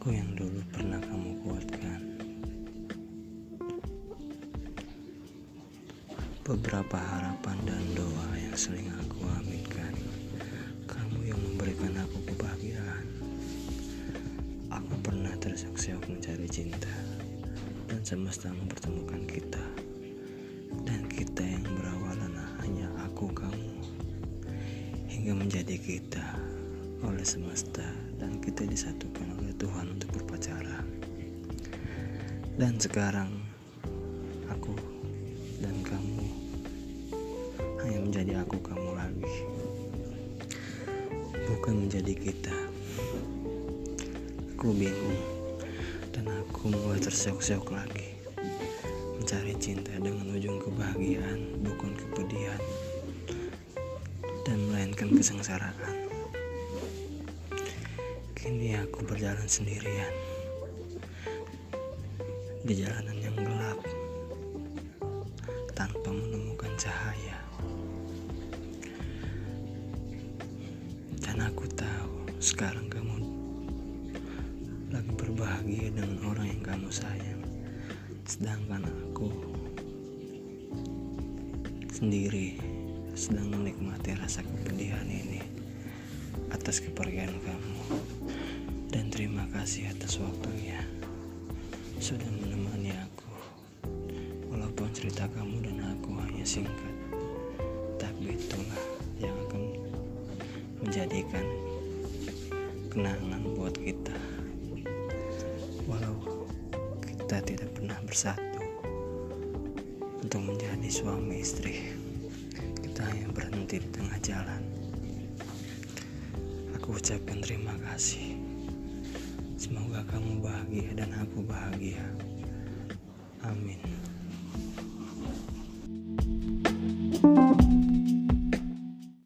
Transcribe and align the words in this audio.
Aku 0.00 0.16
yang 0.16 0.32
dulu 0.32 0.64
pernah 0.72 0.96
kamu 0.96 1.44
kuatkan. 1.44 2.00
Beberapa 6.40 6.96
harapan 6.96 7.56
dan 7.68 7.84
doa 7.92 8.28
yang 8.32 8.56
sering 8.56 8.88
aku 8.96 9.28
aminkan. 9.28 9.92
Kamu 10.88 11.20
yang 11.20 11.36
memberikan 11.36 12.00
aku 12.00 12.16
kebahagiaan. 12.32 13.06
Aku 14.72 14.96
pernah 15.04 15.36
terseok-seok 15.36 16.08
mencari 16.08 16.48
cinta 16.48 16.96
dan 17.84 18.00
semesta 18.00 18.48
mempertemukan 18.56 19.20
kita. 19.28 19.64
Dan 20.80 21.12
kita 21.12 21.44
yang 21.44 21.68
berawalan 21.76 22.40
hanya 22.64 22.88
aku 23.04 23.28
kamu 23.36 23.84
hingga 25.12 25.36
menjadi 25.36 25.76
kita 25.76 26.24
oleh 27.00 27.24
semesta 27.24 27.84
dan 28.20 28.36
kita 28.44 28.68
disatukan 28.68 29.40
oleh 29.40 29.52
Tuhan 29.56 29.96
untuk 29.96 30.20
berpacaran. 30.20 30.84
Dan 32.60 32.76
sekarang 32.76 33.32
aku 34.52 34.76
dan 35.64 35.76
kamu 35.80 36.26
hanya 37.80 37.98
menjadi 38.04 38.32
aku 38.44 38.60
kamu 38.60 38.90
lagi. 38.92 39.36
Bukan 41.48 41.88
menjadi 41.88 42.12
kita. 42.12 42.56
Aku 44.56 44.76
bingung 44.76 45.20
dan 46.12 46.28
aku 46.28 46.68
mulai 46.68 47.00
terseok-seok 47.00 47.72
lagi. 47.72 48.12
Mencari 49.16 49.56
cinta 49.56 49.96
dengan 49.96 50.28
ujung 50.36 50.60
kebahagiaan, 50.60 51.64
bukan 51.64 51.96
kepedihan 51.96 52.60
dan 54.44 54.58
melainkan 54.68 55.08
kesengsaraan. 55.16 55.99
Kini 58.50 58.74
aku 58.74 59.06
berjalan 59.06 59.46
sendirian 59.46 60.10
di 62.66 62.82
jalanan 62.82 63.14
yang 63.22 63.38
gelap 63.38 63.78
tanpa 65.70 66.10
menemukan 66.10 66.74
cahaya. 66.74 67.38
Dan 71.22 71.46
aku 71.46 71.62
tahu 71.78 72.26
sekarang 72.42 72.90
kamu 72.90 73.22
lagi 74.98 75.12
berbahagia 75.14 75.94
dengan 75.94 76.18
orang 76.34 76.50
yang 76.50 76.62
kamu 76.66 76.90
sayang. 76.90 77.46
Sedangkan 78.26 78.82
aku 78.82 79.30
sendiri 81.86 82.58
sedang 83.14 83.46
menikmati 83.54 84.18
rasa 84.18 84.42
kepedihan 84.42 85.06
ini 85.06 85.38
atas 86.50 86.82
kepergian 86.82 87.30
kamu. 87.46 87.78
Dan 88.90 89.06
terima 89.06 89.46
kasih 89.54 89.86
atas 89.94 90.18
waktunya 90.18 90.82
sudah 92.02 92.26
menemani 92.42 92.90
aku. 92.90 93.30
Walaupun 94.50 94.90
cerita 94.90 95.30
kamu 95.30 95.62
dan 95.62 95.94
aku 95.94 96.10
hanya 96.18 96.42
singkat, 96.42 96.94
tapi 98.02 98.34
itulah 98.34 98.82
yang 99.22 99.30
akan 99.46 99.62
menjadikan 100.82 101.46
kenangan 102.90 103.46
buat 103.54 103.78
kita. 103.78 104.18
Walau 105.86 106.50
kita 107.06 107.46
tidak 107.46 107.70
pernah 107.78 107.98
bersatu 108.02 108.62
untuk 110.18 110.50
menjadi 110.50 110.90
suami 110.90 111.38
istri, 111.38 111.94
kita 112.82 113.06
hanya 113.06 113.30
berhenti 113.30 113.78
di 113.78 113.88
tengah 113.94 114.18
jalan. 114.18 114.62
Aku 116.74 116.98
ucapkan 116.98 117.38
terima 117.38 117.78
kasih. 117.86 118.59
Semoga 119.60 120.00
kamu 120.08 120.40
bahagia 120.40 120.88
dan 120.96 121.12
aku 121.20 121.44
bahagia. 121.44 122.00
Amin. 123.44 123.76
thank 127.20 127.60
you 127.60 127.79